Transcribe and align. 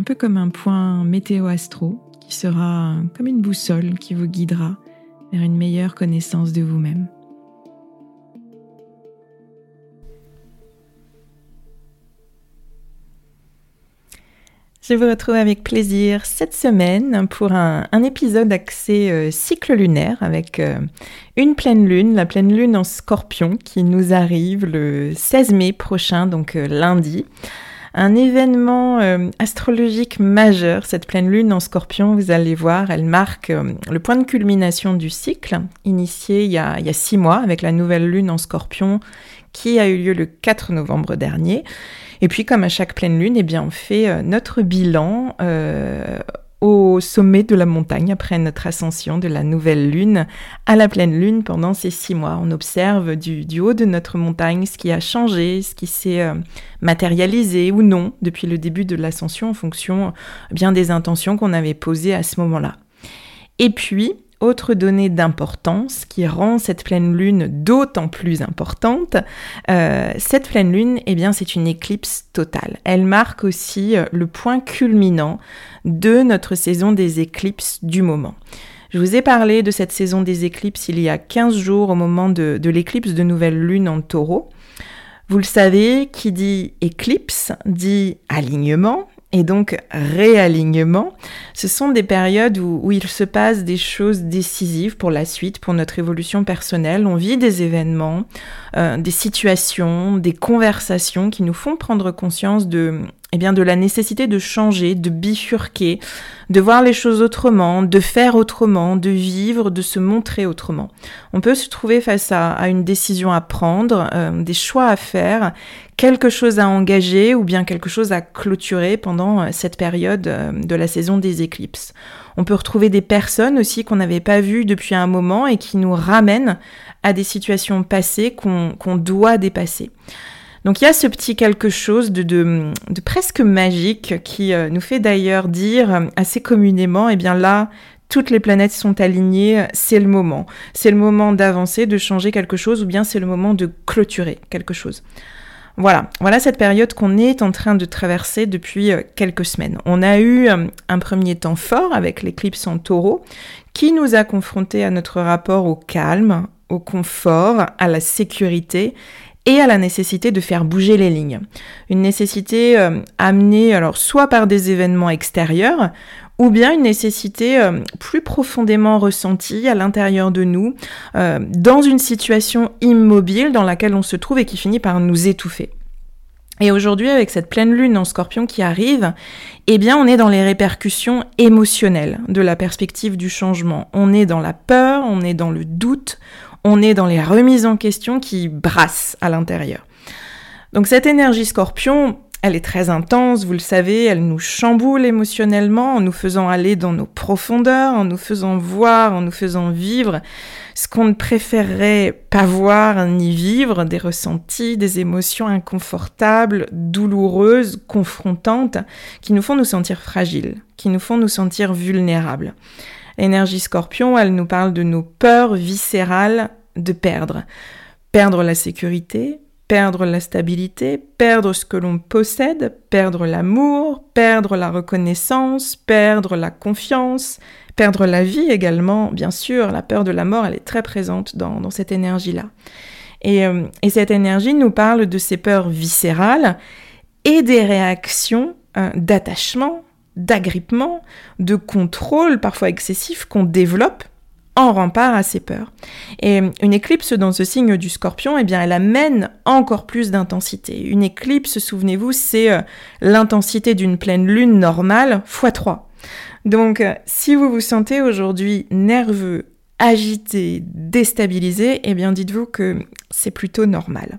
un 0.00 0.02
peu 0.02 0.14
comme 0.14 0.38
un 0.38 0.48
point 0.48 1.04
météo-astro 1.04 1.98
qui 2.22 2.34
sera 2.34 2.96
comme 3.14 3.26
une 3.26 3.42
boussole 3.42 3.98
qui 3.98 4.14
vous 4.14 4.26
guidera 4.26 4.78
vers 5.30 5.42
une 5.42 5.58
meilleure 5.58 5.94
connaissance 5.94 6.54
de 6.54 6.62
vous-même. 6.62 7.06
Je 14.80 14.94
vous 14.94 15.06
retrouve 15.06 15.34
avec 15.34 15.62
plaisir 15.62 16.24
cette 16.24 16.54
semaine 16.54 17.28
pour 17.28 17.52
un, 17.52 17.84
épisode 18.02 18.50
axé 18.54 19.10
euh, 19.10 19.30
cycle 19.30 19.74
lunaire 19.74 20.16
avec 20.22 20.60
euh, 20.60 20.78
une 21.36 21.54
pleine 21.54 21.86
lune, 21.86 22.14
la 22.14 22.24
pleine 22.24 22.56
lune 22.56 22.74
en 22.74 22.84
scorpion 22.84 23.58
qui 23.62 23.84
nous 23.84 24.14
arrive 24.14 24.64
le 24.64 25.12
16 25.14 25.52
mai 25.52 25.74
prochain, 25.74 26.26
donc 26.26 26.56
euh, 26.56 26.66
lundi 26.66 27.26
un 27.94 28.14
événement 28.14 29.00
euh, 29.00 29.30
astrologique 29.38 30.20
majeur, 30.20 30.86
cette 30.86 31.06
pleine 31.06 31.28
lune 31.28 31.52
en 31.52 31.60
scorpion, 31.60 32.14
vous 32.14 32.30
allez 32.30 32.54
voir, 32.54 32.90
elle 32.90 33.04
marque 33.04 33.50
euh, 33.50 33.72
le 33.90 33.98
point 33.98 34.16
de 34.16 34.24
culmination 34.24 34.94
du 34.94 35.10
cycle, 35.10 35.60
initié 35.84 36.44
il 36.44 36.52
y, 36.52 36.58
a, 36.58 36.78
six 36.92 37.16
mois 37.16 37.38
avec 37.38 37.62
la 37.62 37.72
nouvelle 37.72 38.08
lune 38.08 38.30
en 38.30 38.38
scorpion 38.38 39.00
qui 39.52 39.80
a 39.80 39.88
eu 39.88 39.98
lieu 39.98 40.12
le 40.12 40.26
4 40.26 40.72
novembre 40.72 41.16
dernier. 41.16 41.64
Et 42.20 42.28
puis 42.28 42.44
comme 42.44 42.62
à 42.62 42.68
chaque 42.68 42.94
pleine 42.94 43.18
lune, 43.18 43.36
eh 43.36 43.42
bien, 43.42 43.62
on 43.62 43.70
fait 43.70 44.08
euh, 44.08 44.22
notre 44.22 44.62
bilan 44.62 45.34
au 46.60 47.00
sommet 47.00 47.42
de 47.42 47.54
la 47.54 47.66
montagne 47.66 48.12
après 48.12 48.38
notre 48.38 48.66
ascension 48.66 49.18
de 49.18 49.28
la 49.28 49.42
nouvelle 49.42 49.90
lune 49.90 50.26
à 50.66 50.76
la 50.76 50.88
pleine 50.88 51.18
lune 51.18 51.42
pendant 51.42 51.72
ces 51.72 51.90
six 51.90 52.14
mois. 52.14 52.38
On 52.42 52.50
observe 52.50 53.16
du, 53.16 53.60
haut 53.60 53.74
de 53.74 53.84
notre 53.84 54.18
montagne 54.18 54.66
ce 54.66 54.76
qui 54.76 54.92
a 54.92 55.00
changé, 55.00 55.62
ce 55.62 55.74
qui 55.74 55.86
s'est 55.86 56.20
euh, 56.20 56.34
matérialisé 56.80 57.72
ou 57.72 57.82
non 57.82 58.12
depuis 58.20 58.46
le 58.46 58.58
début 58.58 58.84
de 58.84 58.96
l'ascension 58.96 59.50
en 59.50 59.54
fonction 59.54 60.12
eh 60.50 60.54
bien 60.54 60.72
des 60.72 60.90
intentions 60.90 61.36
qu'on 61.36 61.52
avait 61.52 61.74
posées 61.74 62.14
à 62.14 62.22
ce 62.22 62.40
moment-là. 62.40 62.76
Et 63.58 63.70
puis, 63.70 64.14
autre 64.40 64.74
donnée 64.74 65.08
d'importance 65.08 66.04
qui 66.04 66.26
rend 66.26 66.58
cette 66.58 66.84
pleine 66.84 67.14
lune 67.14 67.48
d'autant 67.62 68.08
plus 68.08 68.42
importante, 68.42 69.16
euh, 69.70 70.12
cette 70.18 70.48
pleine 70.48 70.72
lune, 70.72 71.00
eh 71.06 71.14
bien, 71.14 71.32
c'est 71.32 71.54
une 71.54 71.66
éclipse 71.66 72.24
totale. 72.32 72.78
Elle 72.84 73.04
marque 73.04 73.44
aussi 73.44 73.96
euh, 73.96 74.04
le 74.12 74.26
point 74.26 74.60
culminant 74.60 75.38
de 75.84 76.22
notre 76.22 76.54
saison 76.54 76.92
des 76.92 77.20
éclipses 77.20 77.78
du 77.82 78.02
moment. 78.02 78.34
Je 78.90 78.98
vous 78.98 79.14
ai 79.14 79.22
parlé 79.22 79.62
de 79.62 79.70
cette 79.70 79.92
saison 79.92 80.22
des 80.22 80.44
éclipses 80.44 80.88
il 80.88 80.98
y 80.98 81.08
a 81.08 81.18
15 81.18 81.56
jours 81.56 81.90
au 81.90 81.94
moment 81.94 82.28
de, 82.28 82.58
de 82.60 82.70
l'éclipse 82.70 83.14
de 83.14 83.22
nouvelle 83.22 83.60
lune 83.60 83.88
en 83.88 84.00
taureau. 84.00 84.48
Vous 85.28 85.38
le 85.38 85.44
savez, 85.44 86.08
qui 86.12 86.32
dit 86.32 86.74
éclipse 86.80 87.52
dit 87.64 88.16
alignement, 88.28 89.06
et 89.32 89.44
donc 89.44 89.76
réalignement, 89.92 91.14
ce 91.54 91.68
sont 91.68 91.90
des 91.90 92.02
périodes 92.02 92.58
où, 92.58 92.90
il 92.90 93.06
se 93.06 93.22
passe 93.22 93.62
des 93.62 93.76
choses 93.76 94.22
décisives 94.22 94.96
pour 94.96 95.12
la 95.12 95.24
suite, 95.24 95.60
pour 95.60 95.72
notre 95.72 96.00
évolution 96.00 96.42
personnelle. 96.42 97.06
On 97.06 97.14
vit 97.14 97.36
des 97.36 97.62
événements, 97.62 98.24
euh, 98.76 98.96
des 98.96 99.12
situations, 99.12 100.16
des 100.16 100.32
conversations 100.32 101.30
qui 101.30 101.44
nous 101.44 101.54
font 101.54 101.76
prendre 101.76 102.10
conscience 102.10 102.66
de, 102.66 103.02
eh 103.32 103.38
bien, 103.38 103.52
de 103.52 103.62
la 103.62 103.76
nécessité 103.76 104.26
de 104.26 104.38
changer, 104.40 104.96
de 104.96 105.08
bifurquer, 105.08 106.00
de 106.48 106.60
voir 106.60 106.82
les 106.82 106.92
choses 106.92 107.22
autrement, 107.22 107.82
de 107.82 108.00
faire 108.00 108.34
autrement, 108.34 108.96
de 108.96 109.10
vivre, 109.10 109.70
de 109.70 109.82
se 109.82 110.00
montrer 110.00 110.46
autrement. 110.46 110.88
On 111.32 111.40
peut 111.40 111.54
se 111.54 111.68
trouver 111.68 112.00
face 112.00 112.32
à, 112.32 112.68
une 112.68 112.82
décision 112.82 113.30
à 113.30 113.40
prendre, 113.40 114.10
euh, 114.14 114.42
des 114.42 114.54
choix 114.54 114.88
à 114.88 114.96
faire, 114.96 115.52
quelque 115.96 116.28
chose 116.28 116.58
à 116.58 116.68
engager 116.68 117.36
ou 117.36 117.44
bien 117.44 117.62
quelque 117.62 117.88
chose 117.88 118.10
à 118.10 118.20
clôturer 118.20 118.96
pendant 118.96 119.42
euh, 119.42 119.48
cette 119.52 119.76
période 119.76 120.26
euh, 120.26 120.50
de 120.52 120.74
la 120.74 120.88
saison 120.88 121.18
des 121.18 121.42
éclipses. 121.42 121.94
On 122.36 122.42
peut 122.42 122.54
retrouver 122.54 122.88
des 122.88 123.02
personnes 123.02 123.58
aussi 123.58 123.84
qu'on 123.84 123.96
n'avait 123.96 124.20
pas 124.20 124.40
vues 124.40 124.64
depuis 124.64 124.96
un 124.96 125.06
moment 125.06 125.46
et 125.46 125.56
qui 125.56 125.76
nous 125.76 125.92
ramènent 125.92 126.58
à 127.04 127.12
des 127.12 127.24
situations 127.24 127.84
passées 127.84 128.34
qu'on 128.34 128.96
doit 128.96 129.38
dépasser. 129.38 129.90
Donc 130.64 130.80
il 130.80 130.84
y 130.84 130.86
a 130.86 130.92
ce 130.92 131.06
petit 131.06 131.36
quelque 131.36 131.70
chose 131.70 132.12
de, 132.12 132.72
presque 133.04 133.40
magique 133.40 134.22
qui 134.24 134.52
euh, 134.52 134.68
nous 134.68 134.80
fait 134.80 135.00
d'ailleurs 135.00 135.48
dire 135.48 136.08
assez 136.16 136.42
communément, 136.42 137.08
eh 137.08 137.16
bien 137.16 137.34
là, 137.34 137.70
toutes 138.10 138.30
les 138.30 138.40
planètes 138.40 138.72
sont 138.72 139.00
alignées, 139.00 139.66
c'est 139.72 140.00
le 140.00 140.08
moment. 140.08 140.46
C'est 140.74 140.90
le 140.90 140.96
moment 140.96 141.32
d'avancer, 141.32 141.86
de 141.86 141.96
changer 141.96 142.32
quelque 142.32 142.56
chose, 142.56 142.82
ou 142.82 142.86
bien 142.86 143.04
c'est 143.04 143.20
le 143.20 143.26
moment 143.26 143.54
de 143.54 143.70
clôturer 143.86 144.38
quelque 144.50 144.74
chose. 144.74 145.02
Voilà, 145.76 146.10
voilà 146.20 146.40
cette 146.40 146.58
période 146.58 146.92
qu'on 146.92 147.16
est 147.16 147.40
en 147.40 147.52
train 147.52 147.74
de 147.74 147.84
traverser 147.84 148.46
depuis 148.46 148.92
euh, 148.92 149.00
quelques 149.16 149.46
semaines. 149.46 149.78
On 149.86 150.02
a 150.02 150.18
eu 150.18 150.48
euh, 150.48 150.66
un 150.88 150.98
premier 150.98 151.36
temps 151.36 151.56
fort 151.56 151.94
avec 151.94 152.22
l'éclipse 152.22 152.66
en 152.66 152.78
taureau 152.78 153.24
qui 153.72 153.92
nous 153.92 154.14
a 154.14 154.24
confrontés 154.24 154.84
à 154.84 154.90
notre 154.90 155.22
rapport 155.22 155.64
au 155.64 155.76
calme, 155.76 156.48
au 156.68 156.80
confort, 156.80 157.66
à 157.78 157.88
la 157.88 158.00
sécurité 158.00 158.94
et 159.46 159.60
à 159.60 159.66
la 159.66 159.78
nécessité 159.78 160.30
de 160.30 160.40
faire 160.40 160.64
bouger 160.64 160.96
les 160.96 161.10
lignes. 161.10 161.40
Une 161.88 162.02
nécessité 162.02 162.78
euh, 162.78 163.00
amenée 163.18 163.74
alors 163.74 163.96
soit 163.96 164.28
par 164.28 164.46
des 164.46 164.70
événements 164.70 165.10
extérieurs 165.10 165.90
ou 166.40 166.48
bien 166.48 166.72
une 166.72 166.82
nécessité 166.82 167.60
euh, 167.60 167.80
plus 167.98 168.22
profondément 168.22 168.98
ressentie 168.98 169.68
à 169.68 169.74
l'intérieur 169.74 170.30
de 170.30 170.42
nous, 170.42 170.74
euh, 171.14 171.38
dans 171.50 171.82
une 171.82 171.98
situation 171.98 172.72
immobile 172.80 173.52
dans 173.52 173.62
laquelle 173.62 173.94
on 173.94 174.02
se 174.02 174.16
trouve 174.16 174.38
et 174.38 174.46
qui 174.46 174.56
finit 174.56 174.80
par 174.80 175.00
nous 175.00 175.28
étouffer. 175.28 175.70
Et 176.62 176.70
aujourd'hui, 176.70 177.08
avec 177.08 177.30
cette 177.30 177.48
pleine 177.48 177.72
lune 177.72 177.96
en 177.96 178.04
scorpion 178.04 178.46
qui 178.46 178.62
arrive, 178.62 179.12
eh 179.66 179.78
bien, 179.78 179.96
on 179.96 180.06
est 180.06 180.18
dans 180.18 180.28
les 180.28 180.42
répercussions 180.42 181.24
émotionnelles 181.38 182.20
de 182.28 182.42
la 182.42 182.56
perspective 182.56 183.16
du 183.16 183.30
changement. 183.30 183.88
On 183.94 184.12
est 184.12 184.26
dans 184.26 184.40
la 184.40 184.52
peur, 184.52 185.04
on 185.06 185.22
est 185.22 185.34
dans 185.34 185.50
le 185.50 185.64
doute, 185.64 186.18
on 186.64 186.82
est 186.82 186.94
dans 186.94 187.06
les 187.06 187.22
remises 187.22 187.66
en 187.66 187.76
question 187.76 188.20
qui 188.20 188.48
brassent 188.48 189.16
à 189.20 189.28
l'intérieur. 189.28 189.86
Donc 190.72 190.86
cette 190.86 191.06
énergie 191.06 191.46
scorpion, 191.46 192.18
elle 192.42 192.56
est 192.56 192.64
très 192.64 192.88
intense, 192.88 193.44
vous 193.44 193.52
le 193.52 193.58
savez, 193.58 194.04
elle 194.04 194.26
nous 194.26 194.38
chamboule 194.38 195.04
émotionnellement 195.04 195.96
en 195.96 196.00
nous 196.00 196.12
faisant 196.12 196.48
aller 196.48 196.74
dans 196.74 196.92
nos 196.92 197.04
profondeurs, 197.04 197.92
en 197.92 198.04
nous 198.04 198.16
faisant 198.16 198.56
voir, 198.56 199.12
en 199.12 199.20
nous 199.20 199.30
faisant 199.30 199.70
vivre 199.70 200.20
ce 200.74 200.88
qu'on 200.88 201.04
ne 201.04 201.12
préférerait 201.12 202.24
pas 202.30 202.46
voir 202.46 203.04
ni 203.06 203.34
vivre, 203.34 203.84
des 203.84 203.98
ressentis, 203.98 204.78
des 204.78 205.00
émotions 205.00 205.48
inconfortables, 205.48 206.66
douloureuses, 206.72 207.82
confrontantes, 207.86 208.78
qui 209.20 209.34
nous 209.34 209.42
font 209.42 209.56
nous 209.56 209.64
sentir 209.64 210.00
fragiles, 210.00 210.62
qui 210.78 210.88
nous 210.88 211.00
font 211.00 211.18
nous 211.18 211.28
sentir 211.28 211.74
vulnérables. 211.74 212.54
L'énergie 213.20 213.60
scorpion, 213.60 214.16
elle 214.16 214.34
nous 214.34 214.46
parle 214.46 214.72
de 214.72 214.82
nos 214.82 215.02
peurs 215.02 215.52
viscérales 215.52 216.48
de 216.74 216.92
perdre. 216.92 217.44
Perdre 218.12 218.42
la 218.42 218.54
sécurité, 218.54 219.40
perdre 219.68 220.06
la 220.06 220.20
stabilité, 220.20 220.96
perdre 220.96 221.52
ce 221.52 221.66
que 221.66 221.76
l'on 221.76 221.98
possède, 221.98 222.78
perdre 222.88 223.26
l'amour, 223.26 224.02
perdre 224.14 224.56
la 224.56 224.70
reconnaissance, 224.70 225.76
perdre 225.76 226.34
la 226.34 226.50
confiance, 226.50 227.40
perdre 227.76 228.06
la 228.06 228.24
vie 228.24 228.50
également, 228.50 229.10
bien 229.12 229.30
sûr, 229.30 229.70
la 229.70 229.82
peur 229.82 230.02
de 230.02 230.12
la 230.12 230.24
mort, 230.24 230.46
elle 230.46 230.54
est 230.54 230.64
très 230.64 230.82
présente 230.82 231.36
dans, 231.36 231.68
cette 231.68 231.92
énergie-là. 231.92 232.46
Euh, 233.26 233.66
et, 233.82 233.90
cette 233.90 234.10
énergie 234.10 234.54
nous 234.54 234.70
parle 234.70 235.04
de 235.04 235.18
ces 235.18 235.36
peurs 235.36 235.68
viscérales 235.68 236.56
et 237.24 237.42
des 237.42 237.66
réactions 237.66 238.56
euh, 238.78 238.88
d'attachement, 238.94 239.84
d'agrippement, 240.16 241.02
de 241.38 241.56
contrôle 241.56 242.40
parfois 242.40 242.68
excessif 242.68 243.24
qu'on 243.24 243.44
développe 243.44 244.04
en 244.56 244.72
rempart 244.72 245.14
à 245.14 245.22
ses 245.22 245.40
peurs. 245.40 245.72
Et 246.20 246.40
une 246.62 246.74
éclipse 246.74 247.12
dans 247.12 247.32
ce 247.32 247.44
signe 247.44 247.76
du 247.76 247.88
scorpion, 247.88 248.36
eh 248.36 248.44
bien, 248.44 248.60
elle 248.60 248.72
amène 248.72 249.30
encore 249.44 249.86
plus 249.86 250.10
d'intensité. 250.10 250.82
Une 250.82 251.02
éclipse, 251.02 251.58
souvenez-vous, 251.58 252.12
c'est 252.12 252.50
euh, 252.50 252.60
l'intensité 253.00 253.74
d'une 253.74 253.96
pleine 253.96 254.26
lune 254.26 254.58
normale 254.58 255.22
x 255.24 255.52
3. 255.52 255.90
Donc, 256.44 256.80
euh, 256.80 256.94
si 257.06 257.34
vous 257.34 257.50
vous 257.50 257.60
sentez 257.60 258.02
aujourd'hui 258.02 258.66
nerveux, 258.70 259.46
agité, 259.78 260.62
déstabilisé, 260.66 261.80
eh 261.84 261.94
bien, 261.94 262.12
dites-vous 262.12 262.46
que 262.46 262.80
c'est 263.10 263.30
plutôt 263.30 263.66
normal. 263.66 264.18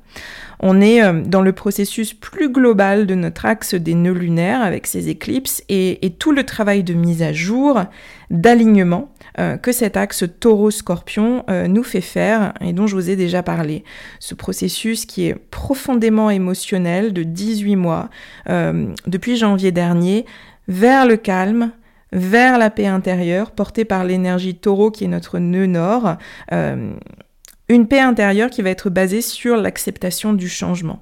On 0.63 0.79
est 0.79 1.03
euh, 1.03 1.21
dans 1.25 1.41
le 1.41 1.53
processus 1.53 2.13
plus 2.13 2.49
global 2.49 3.07
de 3.07 3.15
notre 3.15 3.45
axe 3.45 3.73
des 3.73 3.95
nœuds 3.95 4.13
lunaires 4.13 4.61
avec 4.61 4.85
ces 4.85 5.09
éclipses 5.09 5.63
et, 5.69 5.99
tout 6.19 6.31
le 6.31 6.43
travail 6.43 6.83
de 6.83 6.93
mise 6.93 7.23
à 7.23 7.33
jour, 7.33 7.81
d'alignement 8.29 9.11
euh, 9.39 9.57
que 9.57 9.71
cet 9.71 9.97
axe 9.97 10.23
taureau-scorpion 10.39 11.43
euh, 11.49 11.67
nous 11.67 11.83
fait 11.83 12.01
faire 12.01 12.53
et 12.61 12.73
dont 12.73 12.85
je 12.85 12.95
vous 12.95 13.09
ai 13.09 13.15
déjà 13.15 13.41
parlé. 13.41 13.83
Ce 14.19 14.35
processus 14.35 15.05
qui 15.05 15.25
est 15.25 15.33
profondément 15.33 16.29
émotionnel 16.29 17.11
de 17.11 17.23
18 17.23 17.75
mois 17.75 18.09
depuis 18.47 19.37
janvier 19.37 19.71
dernier 19.71 20.25
vers 20.67 21.07
le 21.07 21.17
calme, 21.17 21.71
vers 22.11 22.57
la 22.57 22.69
paix 22.69 22.87
intérieure 22.87 23.51
portée 23.51 23.85
par 23.85 24.03
l'énergie 24.03 24.55
taureau 24.55 24.91
qui 24.91 25.05
est 25.05 25.07
notre 25.07 25.39
nœud 25.39 25.65
nord. 25.65 26.17
Une 27.71 27.87
paix 27.87 28.01
intérieure 28.01 28.49
qui 28.49 28.61
va 28.61 28.69
être 28.69 28.89
basée 28.89 29.21
sur 29.21 29.55
l'acceptation 29.55 30.33
du 30.33 30.49
changement. 30.49 30.99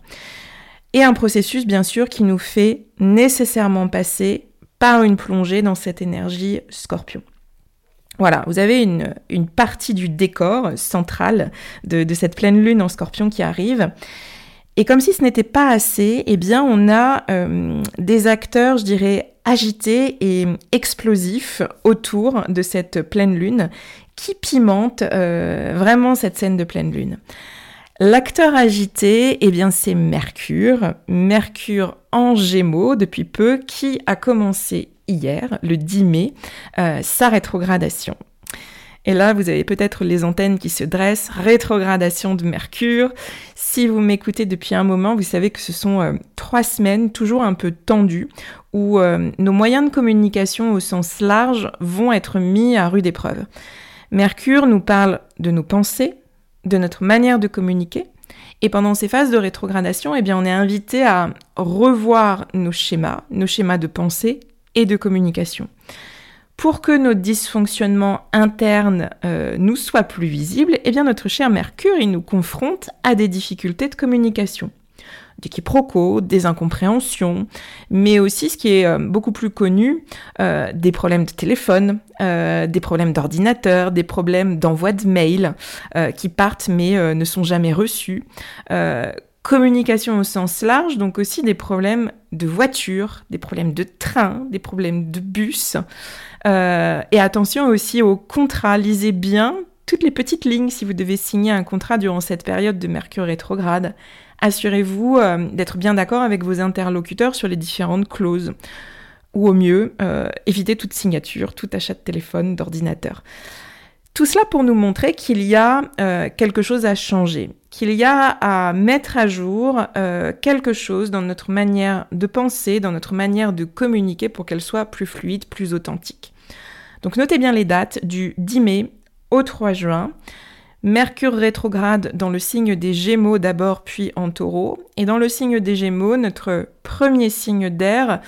Et 0.93 1.01
un 1.01 1.13
processus, 1.13 1.65
bien 1.65 1.81
sûr, 1.81 2.07
qui 2.07 2.23
nous 2.23 2.37
fait 2.37 2.85
nécessairement 2.99 3.87
passer 3.87 4.49
par 4.77 5.01
une 5.01 5.17
plongée 5.17 5.63
dans 5.63 5.73
cette 5.73 6.03
énergie 6.03 6.61
scorpion. 6.69 7.23
Voilà, 8.19 8.43
vous 8.45 8.59
avez 8.59 8.83
une, 8.83 9.47
partie 9.47 9.95
du 9.95 10.09
décor 10.09 10.73
central 10.77 11.51
de, 11.85 12.13
cette 12.13 12.35
pleine 12.35 12.63
lune 12.63 12.83
en 12.83 12.87
scorpion 12.87 13.31
qui 13.31 13.41
arrive. 13.41 13.89
Et 14.77 14.85
comme 14.85 14.99
si 14.99 15.11
ce 15.11 15.23
n'était 15.23 15.41
pas 15.41 15.69
assez, 15.69 16.23
eh 16.27 16.37
bien, 16.37 16.61
on 16.61 16.87
a 16.87 17.23
euh, 17.31 17.81
des 17.97 18.27
acteurs, 18.27 18.77
je 18.77 18.83
dirais, 18.83 19.33
agités 19.43 20.17
et 20.21 20.45
explosifs 20.71 21.63
autour 21.83 22.43
de 22.47 22.61
cette 22.61 23.01
pleine 23.01 23.33
lune 23.33 23.71
qui 24.19 24.35
pimente 24.35 25.01
euh, 25.01 25.73
vraiment 25.77 26.13
cette 26.13 26.37
scène 26.37 26.57
de 26.57 26.65
pleine 26.65 26.91
lune. 26.91 27.19
L'acteur 28.01 28.53
agité, 28.53 29.37
eh 29.39 29.49
bien 29.49 29.71
c'est 29.71 29.95
Mercure, 29.95 30.93
Mercure 31.07 31.95
en 32.11 32.35
Gémeaux 32.35 32.97
depuis 32.97 33.23
peu, 33.23 33.59
qui 33.65 34.01
a 34.07 34.17
commencé 34.17 34.89
hier, 35.07 35.57
le 35.63 35.77
10 35.77 36.03
mai, 36.03 36.33
euh, 36.77 36.99
sa 37.01 37.29
rétrogradation. 37.29 38.17
Et 39.05 39.13
là, 39.13 39.33
vous 39.33 39.47
avez 39.47 39.63
peut-être 39.63 40.03
les 40.03 40.25
antennes 40.25 40.59
qui 40.59 40.69
se 40.69 40.83
dressent, 40.83 41.29
rétrogradation 41.33 42.35
de 42.35 42.43
Mercure. 42.43 43.13
Si 43.55 43.87
vous 43.87 44.01
m'écoutez 44.01 44.45
depuis 44.45 44.75
un 44.75 44.83
moment, 44.83 45.15
vous 45.15 45.23
savez 45.23 45.49
que 45.49 45.61
ce 45.61 45.71
sont 45.71 46.01
euh, 46.01 46.13
trois 46.35 46.63
semaines 46.63 47.09
toujours 47.09 47.43
un 47.43 47.53
peu 47.53 47.71
tendues, 47.71 48.27
où 48.73 48.99
nos 49.39 49.51
moyens 49.51 49.89
de 49.89 49.89
communication 49.89 50.73
au 50.73 50.79
sens 50.79 51.21
large 51.21 51.71
vont 51.79 52.11
être 52.11 52.37
mis 52.37 52.77
à 52.77 52.87
rude 52.87 53.07
épreuve. 53.07 53.45
Mercure 54.11 54.65
nous 54.65 54.79
parle 54.79 55.19
de 55.39 55.51
nos 55.51 55.63
pensées, 55.63 56.15
de 56.65 56.77
notre 56.77 57.03
manière 57.03 57.39
de 57.39 57.47
communiquer. 57.47 58.05
Et 58.61 58.69
pendant 58.69 58.93
ces 58.93 59.07
phases 59.07 59.31
de 59.31 59.37
rétrogradation, 59.37 60.15
eh 60.15 60.33
on 60.33 60.45
est 60.45 60.51
invité 60.51 61.03
à 61.05 61.33
revoir 61.55 62.47
nos 62.53 62.71
schémas, 62.71 63.23
nos 63.31 63.47
schémas 63.47 63.77
de 63.77 63.87
pensée 63.87 64.39
et 64.75 64.85
de 64.85 64.97
communication. 64.97 65.67
Pour 66.57 66.81
que 66.81 66.97
nos 66.97 67.13
dysfonctionnements 67.13 68.27
internes 68.33 69.09
euh, 69.23 69.55
nous 69.57 69.77
soient 69.77 70.03
plus 70.03 70.27
visibles, 70.27 70.77
eh 70.83 70.91
notre 70.91 71.29
cher 71.29 71.49
Mercure, 71.49 71.95
nous 72.05 72.21
confronte 72.21 72.89
à 73.03 73.15
des 73.15 73.29
difficultés 73.29 73.87
de 73.87 73.95
communication 73.95 74.71
des 75.41 75.49
quiproquos, 75.49 76.21
des 76.21 76.45
incompréhensions, 76.45 77.47
mais 77.89 78.19
aussi 78.19 78.49
ce 78.49 78.57
qui 78.57 78.69
est 78.69 78.85
euh, 78.85 78.97
beaucoup 78.99 79.31
plus 79.31 79.49
connu, 79.49 80.03
euh, 80.39 80.71
des 80.73 80.91
problèmes 80.91 81.25
de 81.25 81.31
téléphone, 81.31 81.99
euh, 82.21 82.67
des 82.67 82.79
problèmes 82.79 83.13
d'ordinateur, 83.13 83.91
des 83.91 84.03
problèmes 84.03 84.59
d'envoi 84.59 84.91
de 84.91 85.07
mails 85.07 85.53
qui 86.15 86.29
partent 86.29 86.67
mais 86.69 87.15
ne 87.15 87.25
sont 87.25 87.43
jamais 87.43 87.73
reçus. 87.73 88.23
communication 89.41 90.19
au 90.19 90.23
sens 90.23 90.61
large, 90.61 90.97
donc 90.97 91.17
aussi 91.17 91.41
des 91.41 91.53
problèmes 91.53 92.11
de 92.31 92.45
voiture, 92.45 93.23
des 93.29 93.37
problèmes 93.37 93.73
de 93.73 93.83
train, 93.83 94.45
des 94.51 94.59
problèmes 94.59 95.11
de 95.11 95.19
bus. 95.19 95.77
et 96.45 97.19
attention 97.19 97.67
aussi 97.67 98.01
aux 98.01 98.17
contrats, 98.17 98.77
lisez 98.77 99.11
bien 99.11 99.55
toutes 99.85 100.03
les 100.03 100.11
petites 100.11 100.45
lignes 100.45 100.69
si 100.69 100.85
vous 100.85 100.93
devez 100.93 101.17
signer 101.17 101.51
un 101.51 101.63
contrat 101.63 101.97
durant 101.97 102.21
cette 102.21 102.43
période 102.45 102.77
de 102.77 102.87
Mercure 102.87 103.25
rétrograde 103.25 103.95
assurez-vous 104.41 105.17
euh, 105.17 105.49
d'être 105.51 105.77
bien 105.77 105.93
d'accord 105.93 106.21
avec 106.21 106.43
vos 106.43 106.59
interlocuteurs 106.59 107.35
sur 107.35 107.47
les 107.47 107.55
différentes 107.55 108.07
clauses. 108.07 108.53
Ou 109.33 109.47
au 109.47 109.53
mieux, 109.53 109.93
euh, 110.01 110.27
évitez 110.47 110.75
toute 110.75 110.93
signature, 110.93 111.53
tout 111.53 111.69
achat 111.71 111.93
de 111.93 111.99
téléphone, 111.99 112.55
d'ordinateur. 112.55 113.23
Tout 114.15 114.25
cela 114.25 114.43
pour 114.45 114.63
nous 114.63 114.73
montrer 114.73 115.13
qu'il 115.13 115.43
y 115.43 115.55
a 115.55 115.83
euh, 116.01 116.29
quelque 116.35 116.63
chose 116.63 116.85
à 116.85 116.95
changer, 116.95 117.51
qu'il 117.69 117.91
y 117.91 118.03
a 118.03 118.37
à 118.41 118.73
mettre 118.73 119.17
à 119.17 119.27
jour 119.27 119.79
quelque 120.41 120.73
chose 120.73 121.11
dans 121.11 121.21
notre 121.21 121.51
manière 121.51 122.07
de 122.11 122.25
penser, 122.25 122.79
dans 122.79 122.91
notre 122.91 123.13
manière 123.13 123.53
de 123.53 123.65
communiquer 123.65 124.27
pour 124.27 124.47
qu'elle 124.47 124.61
soit 124.61 124.85
plus 124.85 125.05
fluide, 125.05 125.45
plus 125.45 125.75
authentique. 125.75 126.33
Donc 127.03 127.15
notez 127.15 127.37
bien 127.37 127.51
les 127.51 127.65
dates 127.65 128.03
du 128.03 128.33
10 128.37 128.59
mai 128.59 128.91
au 129.31 129.43
3 129.43 129.73
juin. 129.73 130.11
Mercure 130.81 131.33
rétrograde 131.33 132.11
dans 132.13 132.29
le 132.29 132.39
signe 132.39 132.75
des 132.75 132.93
Gémeaux 132.93 133.37
d'abord, 133.37 133.83
puis 133.83 134.13
en 134.15 134.31
taureau. 134.31 134.79
Et 134.95 135.05
dans 135.05 135.17
le 135.17 135.27
signe 135.27 135.59
des 135.59 135.75
Gémeaux, 135.75 136.15
notre 136.15 136.69
premier 136.83 137.29
signe 137.29 137.69
d'air, 137.69 138.21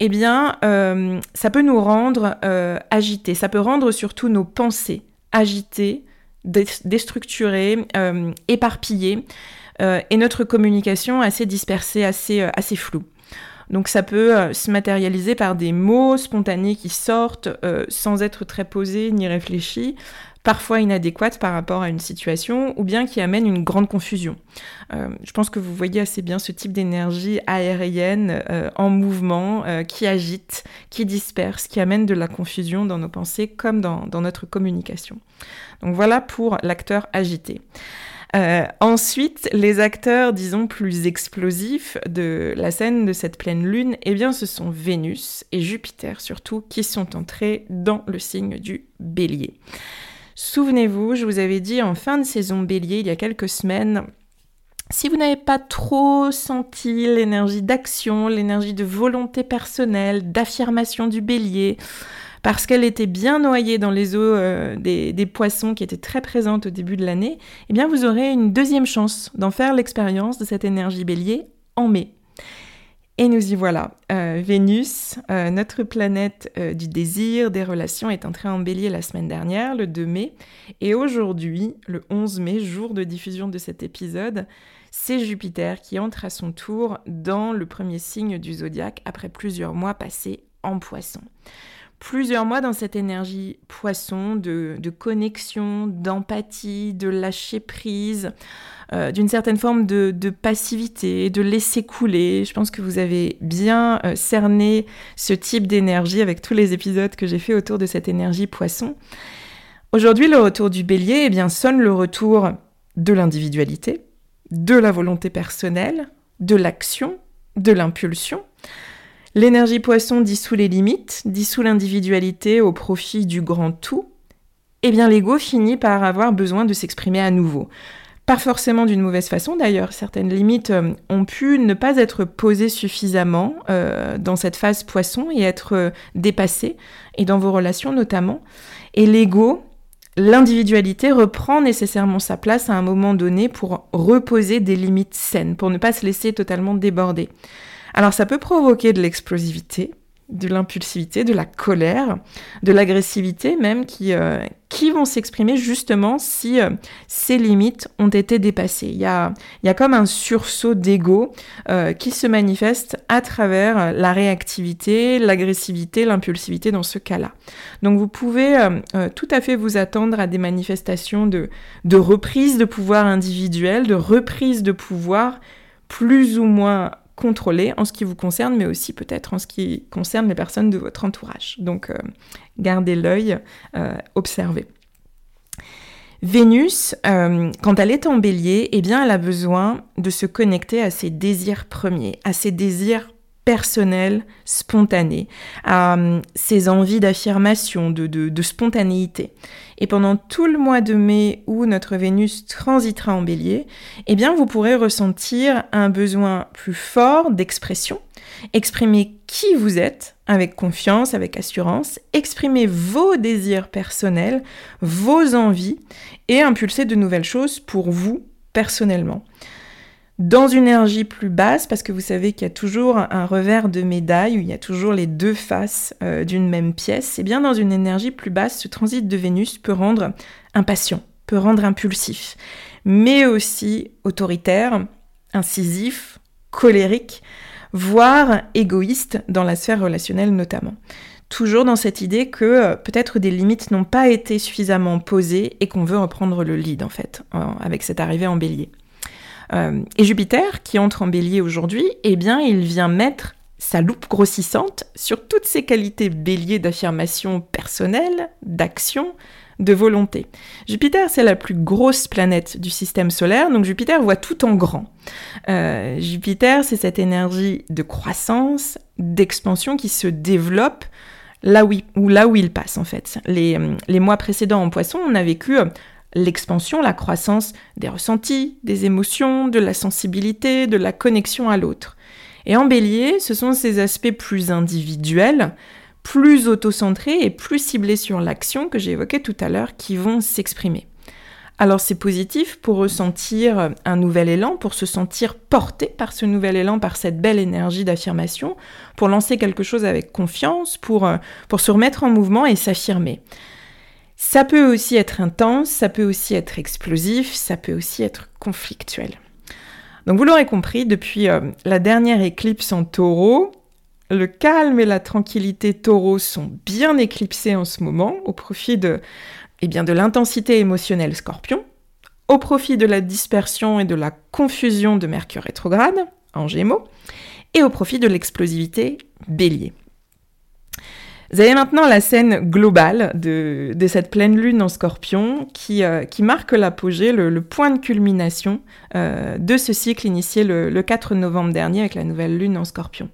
eh 0.00 0.10
bien, 0.10 0.56
euh, 0.64 1.18
ça 1.32 1.48
peut 1.48 1.62
nous 1.62 1.80
rendre 1.80 2.36
euh, 2.44 2.78
agités. 2.90 3.34
Ça 3.34 3.48
peut 3.48 3.60
rendre 3.60 3.90
surtout 3.90 4.28
nos 4.28 4.44
pensées 4.44 5.02
agitées, 5.32 6.04
déstructurées, 6.44 7.86
euh, 7.96 8.32
éparpillées, 8.48 9.24
et 9.80 10.16
notre 10.16 10.44
communication 10.44 11.20
assez 11.20 11.46
dispersée, 11.46 12.04
assez, 12.04 12.42
assez 12.54 12.76
floue. 12.76 13.02
Donc 13.70 13.88
ça 13.88 14.02
peut 14.02 14.52
se 14.52 14.70
matérialiser 14.70 15.34
par 15.34 15.54
des 15.54 15.72
mots 15.72 16.16
spontanés 16.16 16.76
qui 16.76 16.88
sortent 16.88 17.48
sans 17.88 18.22
être 18.22 18.44
très 18.44 18.64
posés 18.64 19.10
ni 19.10 19.26
réfléchis, 19.26 19.96
parfois 20.44 20.80
inadéquate 20.80 21.38
par 21.38 21.54
rapport 21.54 21.82
à 21.82 21.88
une 21.88 21.98
situation 21.98 22.78
ou 22.78 22.84
bien 22.84 23.06
qui 23.06 23.20
amène 23.20 23.46
une 23.46 23.64
grande 23.64 23.88
confusion. 23.88 24.36
Euh, 24.92 25.08
je 25.24 25.32
pense 25.32 25.50
que 25.50 25.58
vous 25.58 25.74
voyez 25.74 26.00
assez 26.02 26.20
bien 26.20 26.38
ce 26.38 26.52
type 26.52 26.72
d'énergie 26.72 27.40
aérienne 27.46 28.42
euh, 28.50 28.70
en 28.76 28.90
mouvement 28.90 29.64
euh, 29.64 29.82
qui 29.82 30.06
agite, 30.06 30.62
qui 30.90 31.06
disperse, 31.06 31.66
qui 31.66 31.80
amène 31.80 32.04
de 32.04 32.14
la 32.14 32.28
confusion 32.28 32.84
dans 32.84 32.98
nos 32.98 33.08
pensées 33.08 33.48
comme 33.48 33.80
dans 33.80 34.20
notre 34.20 34.44
communication. 34.44 35.18
Donc 35.82 35.94
voilà 35.94 36.20
pour 36.20 36.58
l'acteur 36.62 37.08
agité. 37.14 37.62
Euh, 38.34 38.66
ensuite, 38.80 39.48
les 39.52 39.78
acteurs, 39.78 40.32
disons, 40.32 40.66
plus 40.66 41.06
explosifs 41.06 41.98
de 42.08 42.52
la 42.56 42.70
scène 42.70 43.06
de 43.06 43.12
cette 43.12 43.38
pleine 43.38 43.64
lune, 43.64 43.96
eh 44.02 44.14
bien, 44.14 44.32
ce 44.32 44.44
sont 44.44 44.70
Vénus 44.70 45.44
et 45.52 45.60
Jupiter 45.60 46.20
surtout 46.20 46.60
qui 46.68 46.82
sont 46.82 47.16
entrés 47.16 47.64
dans 47.70 48.02
le 48.06 48.18
signe 48.18 48.58
du 48.58 48.86
bélier. 48.98 49.54
Souvenez-vous, 50.34 51.14
je 51.14 51.24
vous 51.26 51.38
avais 51.38 51.60
dit 51.60 51.80
en 51.80 51.94
fin 51.94 52.18
de 52.18 52.24
saison 52.24 52.62
bélier, 52.62 52.98
il 53.00 53.06
y 53.06 53.10
a 53.10 53.16
quelques 53.16 53.48
semaines, 53.48 54.04
si 54.90 55.08
vous 55.08 55.16
n'avez 55.16 55.36
pas 55.36 55.58
trop 55.58 56.30
senti 56.30 57.06
l'énergie 57.06 57.62
d'action, 57.62 58.28
l'énergie 58.28 58.74
de 58.74 58.84
volonté 58.84 59.42
personnelle, 59.42 60.30
d'affirmation 60.30 61.06
du 61.06 61.20
bélier, 61.20 61.78
parce 62.44 62.66
qu'elle 62.66 62.84
était 62.84 63.06
bien 63.06 63.38
noyée 63.38 63.78
dans 63.78 63.90
les 63.90 64.14
eaux 64.14 64.20
euh, 64.20 64.76
des, 64.76 65.26
poissons 65.26 65.74
qui 65.74 65.82
étaient 65.82 65.96
très 65.96 66.20
présentes 66.20 66.66
au 66.66 66.70
début 66.70 66.98
de 66.98 67.04
l'année, 67.04 67.38
eh 67.70 67.72
bien 67.72 67.88
vous 67.88 68.04
aurez 68.04 68.30
une 68.30 68.52
deuxième 68.52 68.84
chance 68.84 69.32
d'en 69.34 69.50
faire 69.50 69.72
l'expérience 69.72 70.36
de 70.36 70.44
cette 70.44 70.62
énergie 70.62 71.04
bélier 71.04 71.46
en 71.74 71.88
mai. 71.88 72.12
Et 73.16 73.28
nous 73.28 73.52
y 73.52 73.54
voilà. 73.54 73.92
Euh, 74.12 74.42
Vénus, 74.44 75.18
euh, 75.30 75.48
notre 75.48 75.84
planète 75.84 76.52
du 76.74 76.86
désir, 76.86 77.50
des 77.50 77.64
relations, 77.64 78.10
est 78.10 78.26
entrée 78.26 78.48
en 78.48 78.58
bélier 78.58 78.90
la 78.90 79.00
semaine 79.00 79.28
dernière, 79.28 79.74
le 79.74 79.86
2 79.86 80.04
mai. 80.04 80.34
Et 80.82 80.94
aujourd'hui, 80.94 81.74
le 81.86 82.02
11 82.10 82.40
mai, 82.40 82.60
jour 82.60 82.92
de 82.92 83.04
diffusion 83.04 83.48
de 83.48 83.56
cet 83.56 83.82
épisode, 83.82 84.46
c'est 84.90 85.18
Jupiter 85.18 85.80
qui 85.80 85.98
entre 85.98 86.26
à 86.26 86.30
son 86.30 86.52
tour 86.52 86.98
dans 87.06 87.52
le 87.54 87.64
premier 87.64 87.98
signe 87.98 88.36
du 88.36 88.52
zodiaque 88.52 89.00
après 89.06 89.30
plusieurs 89.30 89.72
mois 89.72 89.94
passés 89.94 90.44
en 90.62 90.78
poisson 90.78 91.20
plusieurs 91.98 92.44
mois 92.44 92.60
dans 92.60 92.72
cette 92.72 92.96
énergie 92.96 93.58
poisson 93.68 94.36
de, 94.36 94.78
connexion, 94.98 95.86
d'empathie, 95.86 96.94
de 96.94 97.08
lâcher 97.08 97.60
prise, 97.60 98.32
euh, 98.92 99.10
d'une 99.10 99.28
certaine 99.28 99.56
forme 99.56 99.86
de, 99.86 100.30
passivité, 100.30 101.30
de 101.30 101.42
laisser 101.42 101.84
couler. 101.84 102.44
Je 102.44 102.52
pense 102.52 102.70
que 102.70 102.82
vous 102.82 102.98
avez 102.98 103.38
bien 103.40 104.00
euh, 104.04 104.16
cerné 104.16 104.86
ce 105.16 105.32
type 105.32 105.66
d'énergie 105.66 106.20
avec 106.20 106.42
tous 106.42 106.54
les 106.54 106.72
épisodes 106.72 107.14
que 107.16 107.26
j'ai 107.26 107.38
fait 107.38 107.54
autour 107.54 107.78
de 107.78 107.86
cette 107.86 108.08
énergie 108.08 108.46
poisson. 108.46 108.96
Aujourd'hui, 109.92 110.28
le 110.28 110.38
retour 110.38 110.70
du 110.70 110.82
bélier 110.82 111.24
eh 111.26 111.30
bien, 111.30 111.48
sonne 111.48 111.80
le 111.80 111.92
retour 111.92 112.50
de 112.96 113.12
l'individualité, 113.12 114.02
de 114.50 114.74
la 114.74 114.92
volonté 114.92 115.30
personnelle, 115.30 116.08
de 116.40 116.56
l'action, 116.56 117.18
de 117.56 117.72
l'impulsion. 117.72 118.42
L'énergie 119.36 119.80
poisson 119.80 120.20
dissout 120.20 120.54
les 120.54 120.68
limites, 120.68 121.22
dissout 121.24 121.62
l'individualité 121.62 122.60
au 122.60 122.72
profit 122.72 123.26
du 123.26 123.42
grand 123.42 123.72
tout. 123.72 124.06
Eh 124.82 124.92
bien, 124.92 125.08
l'ego 125.08 125.38
finit 125.38 125.76
par 125.76 126.04
avoir 126.04 126.32
besoin 126.32 126.64
de 126.64 126.72
s'exprimer 126.72 127.20
à 127.20 127.32
nouveau. 127.32 127.68
Pas 128.26 128.36
forcément 128.38 128.86
d'une 128.86 129.00
mauvaise 129.00 129.28
façon 129.28 129.56
d'ailleurs, 129.56 129.92
certaines 129.92 130.32
limites 130.32 130.70
euh, 130.70 130.94
ont 131.10 131.24
pu 131.24 131.58
ne 131.58 131.74
pas 131.74 131.96
être 131.98 132.24
posées 132.24 132.70
suffisamment 132.70 133.56
euh, 133.68 134.16
dans 134.18 134.36
cette 134.36 134.56
phase 134.56 134.82
poisson 134.82 135.28
et 135.34 135.42
être 135.42 135.74
euh, 135.74 135.90
dépassées, 136.14 136.76
et 137.18 137.26
dans 137.26 137.38
vos 137.38 137.52
relations 137.52 137.92
notamment. 137.92 138.40
Et 138.94 139.04
l'ego, 139.04 139.62
l'individualité 140.16 141.12
reprend 141.12 141.60
nécessairement 141.60 142.18
sa 142.18 142.38
place 142.38 142.70
à 142.70 142.74
un 142.74 142.82
moment 142.82 143.12
donné 143.12 143.50
pour 143.50 143.88
reposer 143.92 144.60
des 144.60 144.76
limites 144.76 145.14
saines, 145.14 145.56
pour 145.56 145.68
ne 145.68 145.78
pas 145.78 145.92
se 145.92 146.06
laisser 146.06 146.32
totalement 146.32 146.74
déborder. 146.74 147.28
Alors 147.94 148.12
ça 148.12 148.26
peut 148.26 148.38
provoquer 148.38 148.92
de 148.92 149.00
l'explosivité, 149.00 149.92
de 150.28 150.48
l'impulsivité, 150.48 151.22
de 151.22 151.32
la 151.32 151.44
colère, 151.44 152.16
de 152.62 152.72
l'agressivité 152.72 153.56
même 153.56 153.86
qui, 153.86 154.14
euh, 154.14 154.42
qui 154.68 154.90
vont 154.90 155.04
s'exprimer 155.04 155.56
justement 155.56 156.18
si 156.18 156.60
euh, 156.60 156.70
ces 157.06 157.38
limites 157.38 157.88
ont 158.00 158.08
été 158.08 158.40
dépassées. 158.40 158.88
Il 158.88 158.96
y 158.96 159.04
a, 159.04 159.32
y 159.62 159.68
a 159.68 159.74
comme 159.74 159.94
un 159.94 160.06
sursaut 160.06 160.74
d'ego 160.74 161.32
euh, 161.68 161.92
qui 161.92 162.10
se 162.10 162.26
manifeste 162.26 162.96
à 163.08 163.20
travers 163.20 163.92
la 163.92 164.12
réactivité, 164.12 165.20
l'agressivité, 165.20 166.04
l'impulsivité 166.04 166.72
dans 166.72 166.82
ce 166.82 166.98
cas-là. 166.98 167.30
Donc 167.82 167.98
vous 167.98 168.08
pouvez 168.08 168.58
tout 169.14 169.28
à 169.30 169.40
fait 169.40 169.56
vous 169.56 169.76
attendre 169.76 170.18
à 170.18 170.26
des 170.26 170.38
manifestations 170.38 171.26
de, 171.26 171.48
de 171.84 171.96
reprise 171.96 172.58
de 172.58 172.64
pouvoir 172.64 173.06
individuel, 173.06 173.86
de 173.86 173.94
reprise 173.94 174.62
de 174.62 174.72
pouvoir 174.72 175.38
plus 175.86 176.38
ou 176.38 176.44
moins 176.44 176.90
contrôler 177.16 177.72
en 177.76 177.84
ce 177.84 177.92
qui 177.92 178.04
vous 178.04 178.14
concerne, 178.14 178.56
mais 178.56 178.66
aussi 178.66 178.92
peut-être 178.92 179.34
en 179.34 179.38
ce 179.38 179.46
qui 179.46 179.84
concerne 179.90 180.28
les 180.28 180.34
personnes 180.34 180.70
de 180.70 180.78
votre 180.78 181.04
entourage. 181.04 181.56
Donc 181.58 181.90
euh, 181.90 181.96
gardez 182.58 182.96
l'œil, 182.96 183.38
euh, 183.76 183.96
observez. 184.14 184.66
Vénus, 186.22 186.96
euh, 187.06 187.52
quand 187.62 187.78
elle 187.78 187.90
est 187.90 188.06
en 188.06 188.16
bélier, 188.16 188.70
eh 188.72 188.80
bien, 188.80 189.04
elle 189.04 189.10
a 189.10 189.18
besoin 189.18 189.84
de 189.98 190.08
se 190.08 190.24
connecter 190.24 190.80
à 190.80 190.90
ses 190.90 191.10
désirs 191.10 191.66
premiers, 191.66 192.18
à 192.24 192.32
ses 192.32 192.50
désirs 192.50 193.13
personnels, 193.44 194.24
spontanés, 194.44 195.28
à 195.64 195.96
ses 196.34 196.68
envies 196.68 197.00
d'affirmation, 197.00 197.90
de, 197.90 198.06
de, 198.06 198.42
spontanéité. 198.42 199.32
Et 199.78 199.86
pendant 199.86 200.16
tout 200.16 200.46
le 200.46 200.58
mois 200.58 200.80
de 200.80 200.94
mai 200.94 201.42
où 201.46 201.66
notre 201.66 201.96
Vénus 201.96 202.46
transitera 202.46 203.14
en 203.14 203.22
bélier, 203.22 203.66
eh 204.06 204.14
bien 204.14 204.34
vous 204.34 204.46
pourrez 204.46 204.76
ressentir 204.76 205.64
un 205.72 205.90
besoin 205.90 206.46
plus 206.52 206.74
fort 206.74 207.30
d'expression, 207.30 208.00
exprimer 208.52 209.16
qui 209.26 209.54
vous 209.54 209.78
êtes 209.78 210.16
avec 210.26 210.54
confiance, 210.54 211.12
avec 211.12 211.36
assurance, 211.36 211.98
exprimer 212.12 212.66
vos 212.66 213.16
désirs 213.16 213.68
personnels, 213.68 214.42
vos 214.80 215.34
envies 215.34 215.78
et 216.28 216.40
impulser 216.40 216.84
de 216.84 216.94
nouvelles 216.94 217.24
choses 217.24 217.60
pour 217.60 217.90
vous 217.90 218.26
personnellement 218.52 219.24
dans 220.18 220.46
une 220.46 220.68
énergie 220.68 221.04
plus 221.04 221.28
basse, 221.28 221.66
parce 221.66 221.82
que 221.82 221.90
vous 221.90 222.00
savez 222.00 222.32
qu'il 222.32 222.46
y 222.46 222.50
a 222.50 222.54
toujours 222.54 222.98
un 222.98 223.26
revers 223.26 223.68
de 223.68 223.82
médaille, 223.82 224.38
où 224.38 224.40
il 224.40 224.46
y 224.46 224.52
a 224.52 224.58
toujours 224.58 224.92
les 224.92 225.06
deux 225.06 225.34
faces 225.34 225.94
euh, 226.02 226.24
d'une 226.24 226.48
même 226.48 226.72
pièce, 226.72 227.18
et 227.18 227.22
eh 227.22 227.24
bien 227.24 227.40
dans 227.40 227.54
une 227.54 227.72
énergie 227.72 228.12
plus 228.12 228.30
basse, 228.30 228.60
ce 228.60 228.68
transit 228.68 229.06
de 229.06 229.16
Vénus 229.16 229.58
peut 229.58 229.72
rendre 229.72 230.12
impatient, 230.54 231.02
peut 231.26 231.38
rendre 231.38 231.64
impulsif, 231.64 232.36
mais 232.84 233.26
aussi 233.26 233.90
autoritaire, 234.04 234.86
incisif, 235.32 236.20
colérique, 236.52 237.22
voire 237.72 238.42
égoïste 238.54 239.20
dans 239.28 239.42
la 239.42 239.56
sphère 239.56 239.80
relationnelle 239.80 240.30
notamment. 240.30 240.76
Toujours 241.28 241.64
dans 241.64 241.74
cette 241.74 242.02
idée 242.02 242.30
que 242.30 242.44
euh, 242.44 242.76
peut-être 242.76 243.18
des 243.18 243.32
limites 243.32 243.72
n'ont 243.72 243.82
pas 243.82 244.08
été 244.08 244.38
suffisamment 244.38 245.00
posées 245.00 245.56
et 245.58 245.66
qu'on 245.66 245.82
veut 245.82 245.98
reprendre 245.98 246.44
le 246.44 246.54
lead 246.54 246.84
en 246.84 246.88
fait, 246.88 247.22
avec 247.32 247.82
cette 247.82 247.98
arrivée 247.98 248.28
en 248.28 248.36
bélier. 248.36 248.70
Euh, 249.52 249.82
et 249.96 250.04
Jupiter, 250.04 250.62
qui 250.62 250.78
entre 250.78 251.02
en 251.02 251.06
bélier 251.06 251.40
aujourd'hui, 251.40 251.84
eh 252.02 252.16
bien, 252.16 252.40
il 252.40 252.60
vient 252.60 252.88
mettre 252.88 253.34
sa 253.58 253.80
loupe 253.80 254.08
grossissante 254.08 254.84
sur 254.94 255.26
toutes 255.26 255.46
ses 255.46 255.64
qualités 255.64 256.10
bélier 256.10 256.58
d'affirmation 256.58 257.40
personnelle, 257.40 258.30
d'action, 258.42 259.14
de 259.60 259.72
volonté. 259.72 260.26
Jupiter, 260.68 261.08
c'est 261.08 261.22
la 261.22 261.36
plus 261.36 261.54
grosse 261.54 262.08
planète 262.08 262.60
du 262.60 262.70
système 262.70 263.10
solaire, 263.10 263.50
donc 263.50 263.64
Jupiter 263.64 264.02
voit 264.02 264.16
tout 264.16 264.44
en 264.44 264.54
grand. 264.54 264.86
Euh, 265.48 265.98
Jupiter, 266.00 266.64
c'est 266.64 266.76
cette 266.76 266.98
énergie 266.98 267.64
de 267.70 267.82
croissance, 267.82 268.78
d'expansion 268.98 269.76
qui 269.76 269.88
se 269.88 270.08
développe 270.08 270.84
là 271.44 271.64
où, 271.64 271.72
il, 272.36 272.50
passe 272.50 272.78
en 272.78 272.84
fait. 272.84 273.18
Les, 273.26 273.58
les 273.86 274.00
mois 274.00 274.16
précédents 274.16 274.62
en 274.62 274.70
poisson, 274.70 274.98
on 275.06 275.14
a 275.14 275.22
vécu 275.22 275.58
l'expansion, 276.14 276.80
la 276.80 276.92
croissance 276.92 277.52
des 277.76 277.88
ressentis, 277.88 278.58
des 278.62 278.84
émotions, 278.84 279.48
de 279.48 279.58
la 279.58 279.74
sensibilité, 279.74 280.66
de 280.66 280.76
la 280.76 280.92
connexion 280.92 281.48
à 281.50 281.56
l'autre. 281.56 281.96
Et 282.46 282.56
en 282.56 282.66
bélier, 282.66 283.20
ce 283.20 283.34
sont 283.34 283.52
ces 283.52 283.78
aspects 283.78 284.12
plus 284.12 284.50
individuels, 284.50 285.54
plus 286.02 286.48
autocentrés 286.48 287.20
et 287.22 287.30
plus 287.30 287.58
ciblés 287.58 287.96
sur 287.96 288.20
l'action 288.20 288.68
que 288.68 288.78
évoqué 288.88 289.20
tout 289.22 289.36
à 289.40 289.48
l'heure 289.48 289.76
qui 289.76 289.96
vont 289.96 290.20
s'exprimer. 290.20 290.86
Alors 291.56 291.80
c'est 291.80 291.94
positif 291.94 292.56
pour 292.60 292.76
ressentir 292.76 293.70
un 293.84 293.96
nouvel 293.96 294.28
élan, 294.28 294.56
pour 294.56 294.74
se 294.74 294.86
sentir 294.86 295.36
porté 295.36 295.86
par 295.86 296.12
ce 296.12 296.26
nouvel 296.26 296.56
élan, 296.56 296.80
par 296.80 296.96
cette 296.96 297.20
belle 297.20 297.38
énergie 297.38 297.84
d'affirmation, 297.84 298.56
pour 298.96 299.06
lancer 299.06 299.36
quelque 299.36 299.62
chose 299.62 299.84
avec 299.84 300.10
confiance, 300.10 300.76
pour, 300.76 301.06
euh, 301.06 301.16
pour 301.48 301.60
se 301.60 301.70
remettre 301.70 302.02
en 302.02 302.10
mouvement 302.10 302.44
et 302.44 302.56
s'affirmer. 302.56 303.20
Ça 304.26 304.44
peut 304.44 304.72
aussi 304.72 304.96
être 304.96 305.20
intense, 305.20 305.68
ça 305.68 305.88
peut 305.88 306.02
aussi 306.02 306.34
être 306.34 306.58
explosif, 306.58 307.34
ça 307.34 307.56
peut 307.56 307.74
aussi 307.74 308.02
être 308.02 308.30
conflictuel. 308.40 309.10
Donc 310.06 310.18
vous 310.18 310.24
l'aurez 310.24 310.46
compris, 310.46 310.86
depuis 310.86 311.28
euh, 311.28 311.52
la 311.64 311.78
dernière 311.78 312.20
éclipse 312.20 312.72
en 312.72 312.84
taureau, 312.84 313.52
le 314.10 314.26
calme 314.26 314.80
et 314.80 314.86
la 314.86 314.98
tranquillité 314.98 315.74
taureau 315.74 316.18
sont 316.18 316.50
bien 316.64 316.96
éclipsés 316.96 317.54
en 317.54 317.64
ce 317.66 317.84
moment 317.84 318.16
au 318.24 318.32
profit 318.32 318.76
de, 318.76 319.00
eh 319.60 319.68
bien, 319.68 319.84
de 319.84 319.92
l'intensité 319.92 320.58
émotionnelle 320.58 321.14
scorpion, 321.14 321.62
au 322.26 322.38
profit 322.38 322.76
de 322.76 322.86
la 322.86 323.02
dispersion 323.02 323.78
et 323.78 323.84
de 323.84 323.94
la 323.94 324.10
confusion 324.10 324.96
de 324.96 325.06
Mercure 325.06 325.42
rétrograde 325.42 326.06
en 326.32 326.48
gémeaux, 326.48 326.82
et 327.52 327.62
au 327.62 327.68
profit 327.68 328.00
de 328.00 328.08
l'explosivité 328.08 328.98
bélier. 329.28 329.74
Vous 331.34 331.40
avez 331.40 331.54
maintenant 331.54 331.88
la 331.88 332.00
scène 332.00 332.48
globale 332.48 333.10
de, 333.16 333.74
cette 333.88 334.08
pleine 334.08 334.38
lune 334.38 334.62
en 334.62 334.68
scorpion 334.68 335.48
qui, 335.52 335.82
euh, 335.82 336.04
marque 336.20 336.52
l'apogée, 336.52 337.10
le, 337.10 337.40
point 337.40 337.70
de 337.70 337.80
culmination 337.80 338.60
euh, 338.94 339.36
de 339.36 339.56
ce 339.56 339.72
cycle 339.72 340.06
initié 340.06 340.44
le, 340.44 340.80
4 340.80 341.16
novembre 341.16 341.52
dernier 341.52 341.80
avec 341.80 341.96
la 341.96 342.04
nouvelle 342.04 342.38
lune 342.38 342.56
en 342.56 342.64
scorpion. 342.64 343.08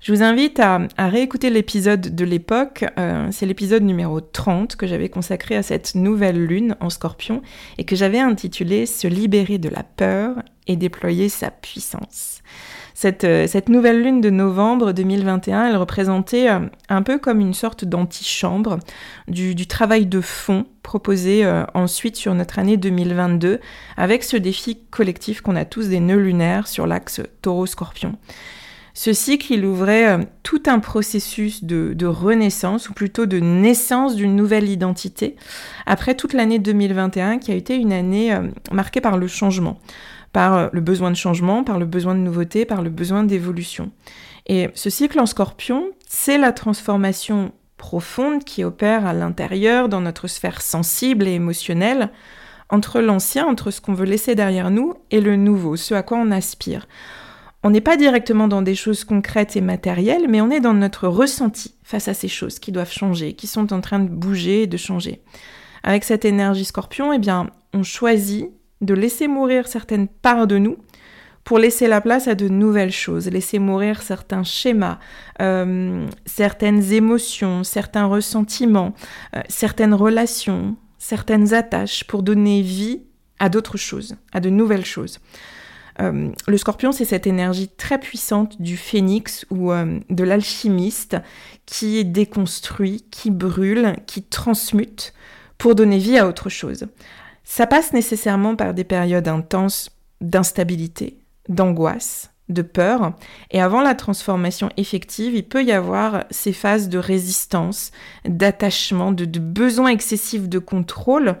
Je 0.00 0.12
vous 0.12 0.24
invite 0.24 0.58
à, 0.58 0.80
réécouter 0.98 1.48
l'épisode 1.48 2.12
de 2.12 2.24
l'époque, 2.24 2.86
euh, 2.98 3.28
c'est 3.30 3.46
l'épisode 3.46 3.84
numéro 3.84 4.20
30 4.20 4.74
que 4.74 4.88
j'avais 4.88 5.08
consacré 5.08 5.54
à 5.54 5.62
cette 5.62 5.94
nouvelle 5.94 6.44
lune 6.44 6.74
en 6.80 6.90
scorpion 6.90 7.40
et 7.78 7.84
que 7.84 7.94
j'avais 7.94 8.18
intitulé 8.18 8.84
Se 8.84 9.06
libérer 9.06 9.58
de 9.58 9.68
la 9.68 9.84
peur 9.84 10.42
et 10.66 10.74
déployer 10.74 11.28
sa 11.28 11.52
puissance. 11.52 12.42
Euh, 13.04 13.46
cette, 13.46 13.68
nouvelle 13.68 14.02
lune 14.02 14.20
de 14.20 14.30
novembre 14.30 14.92
2021, 14.92 15.68
elle 15.68 15.76
représentait 15.76 16.50
euh, 16.50 16.60
un 16.88 17.02
peu 17.02 17.18
comme 17.18 17.40
une 17.40 17.54
sorte 17.54 17.84
d'antichambre 17.84 18.78
du, 19.28 19.66
travail 19.66 20.06
de 20.06 20.20
fond 20.20 20.66
proposé 20.82 21.44
euh, 21.44 21.64
ensuite 21.74 22.16
sur 22.16 22.34
notre 22.34 22.58
année 22.58 22.76
2022 22.76 23.60
avec 23.96 24.24
ce 24.24 24.36
défi 24.36 24.80
collectif 24.90 25.40
qu'on 25.40 25.56
a 25.56 25.64
tous 25.64 25.88
des 25.88 26.00
nœuds 26.00 26.20
lunaires 26.20 26.68
sur 26.68 26.86
l'axe 26.86 27.22
taureau-scorpion. 27.42 28.16
Ce 28.92 29.12
cycle, 29.12 29.52
il 29.52 29.64
ouvrait 29.64 30.18
tout 30.42 30.64
un 30.66 30.80
processus 30.80 31.64
de, 31.64 32.06
renaissance, 32.06 32.90
ou 32.90 32.92
plutôt 32.92 33.24
de 33.24 33.38
naissance 33.38 34.16
d'une 34.16 34.34
nouvelle 34.34 34.68
identité, 34.68 35.36
après 35.86 36.16
toute 36.16 36.32
l'année 36.32 36.58
2021 36.58 37.38
qui 37.38 37.52
a 37.52 37.54
été 37.54 37.76
une 37.76 37.92
année 37.92 38.36
marquée 38.72 39.00
par 39.00 39.16
le 39.16 39.28
changement 39.28 39.78
par 40.32 40.54
euh, 40.54 40.68
le 40.72 40.80
besoin 40.80 41.10
de 41.10 41.16
changement, 41.16 41.64
par 41.64 41.78
le 41.78 41.86
besoin 41.86 42.14
de 42.14 42.20
nouveauté, 42.20 42.64
par 42.64 42.82
le 42.82 42.90
besoin 42.90 43.24
d'évolution. 43.24 43.90
Et 44.46 44.68
ce 44.74 44.90
cycle 44.90 45.20
en 45.20 45.26
scorpion, 45.26 45.90
c'est 46.08 46.38
la 46.38 46.52
transformation 46.52 47.52
profonde 47.76 48.44
qui 48.44 48.64
opère 48.64 49.06
à 49.06 49.12
l'intérieur, 49.12 49.88
dans 49.88 50.00
notre 50.00 50.28
sphère 50.28 50.60
sensible 50.60 51.26
et 51.26 51.32
émotionnelle, 51.32 52.10
entre 52.68 53.00
l'ancien, 53.00 53.46
entre 53.46 53.70
ce 53.70 53.80
qu'on 53.80 53.94
veut 53.94 54.06
laisser 54.06 54.34
derrière 54.34 54.70
nous, 54.70 54.94
et 55.10 55.20
le 55.20 55.36
nouveau, 55.36 55.76
ce 55.76 55.94
à 55.94 56.02
quoi 56.02 56.18
on 56.18 56.30
aspire. 56.30 56.86
On 57.62 57.70
n'est 57.70 57.80
pas 57.80 57.96
directement 57.96 58.48
dans 58.48 58.62
des 58.62 58.74
choses 58.74 59.04
concrètes 59.04 59.56
et 59.56 59.60
matérielles, 59.60 60.26
mais 60.28 60.40
on 60.40 60.50
est 60.50 60.60
dans 60.60 60.72
notre 60.72 61.08
ressenti 61.08 61.74
face 61.82 62.08
à 62.08 62.14
ces 62.14 62.28
choses 62.28 62.58
qui 62.58 62.72
doivent 62.72 62.92
changer, 62.92 63.34
qui 63.34 63.46
sont 63.46 63.72
en 63.72 63.80
train 63.80 63.98
de 63.98 64.08
bouger 64.08 64.62
et 64.62 64.66
de 64.66 64.76
changer. 64.76 65.20
Avec 65.82 66.04
cette 66.04 66.24
énergie 66.24 66.64
scorpion, 66.64 67.12
eh 67.12 67.18
bien, 67.18 67.50
on 67.74 67.82
choisit 67.82 68.50
de 68.80 68.94
laisser 68.94 69.28
mourir 69.28 69.66
certaines 69.66 70.08
parts 70.08 70.46
de 70.46 70.58
nous 70.58 70.76
pour 71.44 71.58
laisser 71.58 71.88
la 71.88 72.00
place 72.00 72.28
à 72.28 72.34
de 72.34 72.48
nouvelles 72.48 72.92
choses, 72.92 73.28
laisser 73.28 73.58
mourir 73.58 74.02
certains 74.02 74.44
schémas, 74.44 74.98
euh, 75.40 76.06
certaines 76.26 76.92
émotions, 76.92 77.64
certains 77.64 78.06
ressentiments, 78.06 78.94
euh, 79.34 79.40
certaines 79.48 79.94
relations, 79.94 80.76
certaines 80.98 81.54
attaches 81.54 82.04
pour 82.04 82.22
donner 82.22 82.62
vie 82.62 83.02
à 83.38 83.48
d'autres 83.48 83.78
choses, 83.78 84.16
à 84.32 84.40
de 84.40 84.50
nouvelles 84.50 84.84
choses. 84.84 85.18
Euh, 86.00 86.30
le 86.46 86.56
scorpion, 86.56 86.92
c'est 86.92 87.04
cette 87.04 87.26
énergie 87.26 87.68
très 87.68 87.98
puissante 87.98 88.60
du 88.60 88.76
phénix 88.76 89.44
ou 89.50 89.72
de 89.72 90.24
l'alchimiste 90.24 91.16
qui 91.66 92.04
déconstruit, 92.04 93.04
qui 93.10 93.30
brûle, 93.30 93.96
qui 94.06 94.22
transmute 94.22 95.14
pour 95.58 95.74
donner 95.74 95.98
vie 95.98 96.16
à 96.16 96.26
autre 96.26 96.48
chose. 96.48 96.86
Ça 97.52 97.66
passe 97.66 97.92
nécessairement 97.92 98.54
par 98.54 98.74
des 98.74 98.84
périodes 98.84 99.26
intenses 99.26 99.90
d'instabilité, 100.20 101.18
d'angoisse, 101.48 102.30
de 102.48 102.62
peur, 102.62 103.14
et 103.50 103.60
avant 103.60 103.80
la 103.80 103.96
transformation 103.96 104.68
effective, 104.76 105.34
il 105.34 105.42
peut 105.42 105.64
y 105.64 105.72
avoir 105.72 106.26
ces 106.30 106.52
phases 106.52 106.88
de 106.88 106.96
résistance, 106.98 107.90
d'attachement, 108.24 109.10
de, 109.10 109.24
besoin 109.40 109.90
excessif 109.90 110.48
de 110.48 110.60
contrôle, 110.60 111.38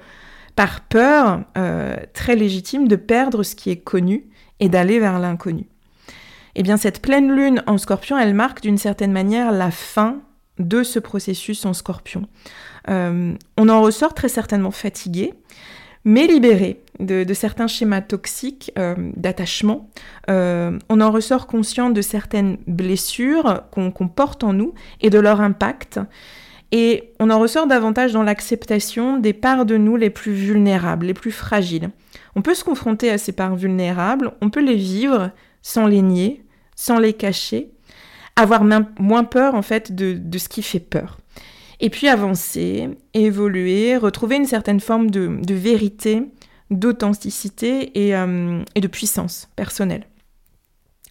par 0.56 0.80
peur 0.80 1.44
euh, 1.56 1.94
très 2.12 2.34
légitime 2.34 2.88
de 2.88 2.96
perdre 2.96 3.44
ce 3.44 3.54
qui 3.54 3.70
est 3.70 3.80
connu 3.80 4.24
et 4.58 4.68
d'aller 4.68 4.98
vers 4.98 5.20
l'inconnu. 5.20 5.68
Eh 6.56 6.64
bien, 6.64 6.76
cette 6.76 7.02
pleine 7.02 7.32
lune 7.32 7.62
en 7.68 7.78
scorpion, 7.78 8.18
elle 8.18 8.34
marque 8.34 8.62
d'une 8.62 8.78
certaine 8.78 9.12
manière 9.12 9.52
la 9.52 9.70
fin 9.70 10.22
de 10.58 10.82
ce 10.82 10.98
processus 10.98 11.64
en 11.64 11.72
scorpion. 11.72 12.26
Euh, 12.88 13.32
on 13.56 13.68
en 13.68 13.80
ressort 13.80 14.12
très 14.12 14.28
certainement 14.28 14.72
fatigué, 14.72 15.34
mais 16.04 16.26
libéré 16.26 16.82
de, 16.98 17.32
certains 17.34 17.66
schémas 17.66 18.00
toxiques 18.00 18.72
euh, 18.78 18.94
d'attachement. 19.16 19.90
Euh, 20.28 20.78
on 20.88 21.00
en 21.00 21.10
ressort 21.10 21.46
conscient 21.46 21.90
de 21.90 22.02
certaines 22.02 22.58
blessures 22.66 23.62
qu'on 23.70 23.90
porte 24.08 24.44
en 24.44 24.52
nous 24.52 24.74
et 25.00 25.10
de 25.10 25.18
leur 25.18 25.40
impact. 25.40 26.00
Et 26.72 27.12
on 27.18 27.30
en 27.30 27.38
ressort 27.38 27.66
davantage 27.66 28.12
dans 28.12 28.22
l'acceptation 28.22 29.18
des 29.18 29.32
parts 29.32 29.66
de 29.66 29.76
nous 29.76 29.96
les 29.96 30.10
plus 30.10 30.32
vulnérables, 30.32 31.06
les 31.06 31.14
plus 31.14 31.32
fragiles. 31.32 31.90
On 32.36 32.42
peut 32.42 32.54
se 32.54 32.64
confronter 32.64 33.10
à 33.10 33.18
ces 33.18 33.32
parts 33.32 33.56
vulnérables, 33.56 34.32
on 34.40 34.50
peut 34.50 34.64
les 34.64 34.76
vivre 34.76 35.30
sans 35.62 35.86
les 35.86 36.00
nier, 36.00 36.44
sans 36.76 36.98
les 36.98 37.12
cacher, 37.12 37.70
avoir 38.36 38.62
moins 38.64 39.24
peur 39.24 39.54
en 39.54 39.62
fait 39.62 39.92
de 39.92 40.38
ce 40.38 40.48
qui 40.48 40.62
fait 40.62 40.80
peur 40.80 41.18
et 41.80 41.90
puis 41.90 42.08
avancer, 42.08 42.90
évoluer, 43.14 43.96
retrouver 43.96 44.36
une 44.36 44.46
certaine 44.46 44.80
forme 44.80 45.10
de, 45.10 45.54
vérité, 45.54 46.22
d'authenticité 46.70 47.92
euh, 47.96 48.62
et, 48.74 48.80
de 48.80 48.88
puissance 48.88 49.48
personnelle. 49.56 50.06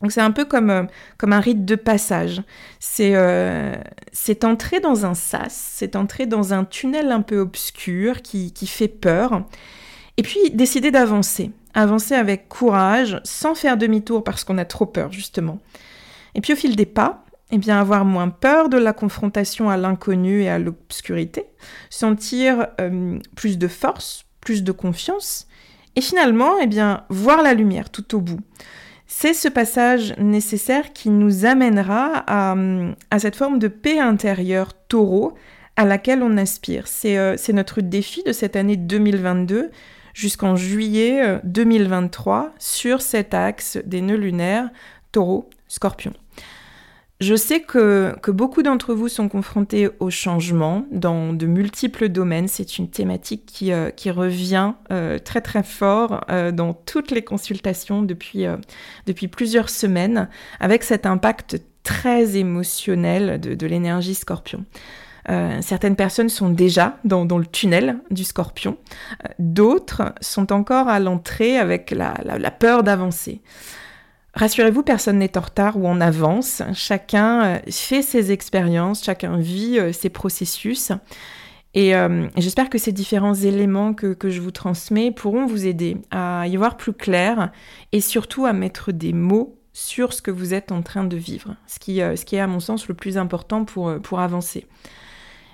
Donc 0.01 0.12
c'est 0.12 0.21
un 0.21 0.32
peu 0.32 0.45
comme, 0.45 0.69
euh, 0.69 0.84
comme 1.17 1.34
un 1.34 1.39
rite 1.39 1.65
de 1.65 1.75
passage. 1.75 2.41
Euh, 2.99 3.75
c'est 4.13 4.45
entrer 4.45 4.79
dans 4.79 5.05
un 5.05 5.15
sas, 5.15 5.53
c'est 5.53 5.95
entrer 5.95 6.25
dans 6.25 6.53
un 6.53 6.63
tunnel 6.63 7.12
un 7.12 7.21
peu 7.21 7.39
obscur 7.39 8.21
qui, 8.21 8.53
qui 8.53 8.67
fait 8.67 8.88
peur, 8.88 9.43
et 10.17 10.21
puis 10.21 10.51
décider 10.51 10.91
d'avancer. 10.91 11.51
Avancer 11.73 12.15
avec 12.15 12.47
courage, 12.47 13.19
sans 13.23 13.55
faire 13.55 13.77
demi-tour 13.77 14.23
parce 14.23 14.43
qu'on 14.43 14.58
a 14.58 14.65
trop 14.65 14.86
peur, 14.86 15.12
justement. 15.12 15.60
Et 16.36 16.41
puis 16.41 16.53
au 16.53 16.55
fil 16.55 16.75
des 16.75 16.86
pas, 16.86 17.25
eh 17.51 17.57
bien, 17.57 17.79
avoir 17.79 18.05
moins 18.05 18.29
peur 18.29 18.69
de 18.69 18.77
la 18.77 18.93
confrontation 18.93 19.69
à 19.69 19.77
l'inconnu 19.77 20.43
et 20.43 20.49
à 20.49 20.59
l'obscurité, 20.59 21.45
sentir 21.89 22.67
euh, 22.79 23.19
plus 23.35 23.57
de 23.57 23.67
force, 23.67 24.25
plus 24.41 24.63
de 24.63 24.71
confiance, 24.71 25.47
et 25.95 26.01
finalement, 26.01 26.59
eh 26.62 26.67
bien, 26.67 27.03
voir 27.09 27.41
la 27.41 27.53
lumière 27.53 27.89
tout 27.89 28.15
au 28.15 28.21
bout. 28.21 28.39
C'est 29.07 29.33
ce 29.33 29.47
passage 29.47 30.13
nécessaire 30.19 30.93
qui 30.93 31.09
nous 31.09 31.45
amènera 31.45 32.23
à, 32.27 33.19
cette 33.19 33.35
forme 33.35 33.57
de 33.57 33.67
paix 33.67 33.99
intérieure 33.99 34.73
taureau 34.88 35.33
à 35.75 35.85
laquelle 35.85 36.21
on 36.21 36.38
aspire. 36.38 36.85
Euh, 37.05 37.33
c'est 37.35 37.53
notre 37.53 37.81
défi 37.81 38.21
de 38.23 38.31
cette 38.31 38.55
année 38.55 38.77
2022 38.77 39.71
jusqu'en 40.13 40.55
juillet 40.55 41.39
2023 41.43 42.43
euh, 42.43 42.49
sur 42.59 43.01
cet 43.01 43.33
axe 43.33 43.79
des 43.83 44.01
nœuds 44.01 44.15
lunaires 44.15 44.69
taureau-scorpion. 45.12 46.13
Je 47.21 47.36
sais 47.36 47.60
que, 47.60 48.15
beaucoup 48.27 48.63
d'entre 48.63 48.93
vous 48.93 49.10
sont 49.10 49.27
confrontés 49.27 49.89
au 49.99 50.10
changement 50.10 50.86
dans 50.89 51.34
de 51.34 51.47
multiples 51.47 52.08
domaines. 52.08 52.47
C'est 52.47 52.77
une 52.77 52.89
thématique 52.89 53.45
qui, 53.45 53.73
euh, 53.73 53.89
revient 54.05 54.71
euh, 54.91 55.19
très 55.19 55.41
très 55.41 55.63
fort 55.63 56.23
euh, 56.29 56.53
dans 56.53 56.73
toutes 56.73 57.12
les 57.12 57.21
consultations 57.21 58.03
depuis, 58.03 58.45
depuis 59.05 59.27
plusieurs 59.27 59.69
semaines, 59.69 60.29
avec 60.62 60.84
cet 60.84 61.05
impact 61.05 61.62
très 61.84 62.38
émotionnel 62.38 63.41
de, 63.41 63.67
l'énergie 63.67 64.15
scorpion. 64.15 64.63
certaines 65.60 65.97
personnes 65.97 66.29
sont 66.29 66.49
déjà 66.49 66.99
dans, 67.03 67.25
le 67.25 67.45
tunnel 67.45 67.97
du 68.12 68.23
scorpion, 68.23 68.77
d'autres 69.39 70.13
sont 70.21 70.53
encore 70.53 70.88
à 70.88 70.99
l'entrée 70.99 71.58
avec 71.58 71.91
la 71.91 72.51
peur 72.51 72.84
d'avancer. 72.84 73.41
Rassurez-vous, 74.39 74.84
personne 74.84 75.17
n'est 75.17 75.38
en 75.38 75.41
retard 75.41 75.75
ou 75.75 75.86
en 75.86 75.99
avance. 75.99 76.62
Chacun 76.73 77.43
euh, 77.43 77.60
fait 77.69 78.02
ses 78.02 78.32
expériences, 78.32 79.04
chacun 79.04 79.36
vit 79.36 79.78
euh, 79.78 79.91
ses 79.91 80.08
processus. 80.08 80.93
Et 81.73 81.93
euh, 81.93 82.25
j'espère 82.38 82.69
que 82.69 82.78
ces 82.78 82.93
différents 82.93 83.34
éléments 83.34 83.93
que, 83.93 84.15
je 84.23 84.39
vous 84.39 84.52
transmets 84.52 85.12
pourront 85.12 85.45
vous 85.45 85.67
aider 85.67 85.97
à 86.10 86.45
y 86.47 86.56
voir 86.56 86.78
plus 86.78 86.93
clair 86.93 87.52
et 87.91 87.99
surtout 87.99 88.45
à 88.45 88.54
mettre 88.54 88.93
des 88.93 89.12
mots 89.12 89.60
sur 89.73 90.13
ce 90.13 90.21
que 90.21 90.32
vous 90.32 90.54
êtes 90.54 90.71
en 90.71 90.84
train 90.84 91.04
de 91.04 91.17
vivre, 91.17 91.58
ce 91.67 91.78
qui, 91.78 91.99
est 91.99 92.39
à 92.39 92.47
mon 92.47 92.62
sens 92.62 92.88
le 92.88 92.93
plus 92.93 93.17
important 93.17 93.65
pour, 93.65 93.93
pour 94.02 94.21
avancer. 94.21 94.65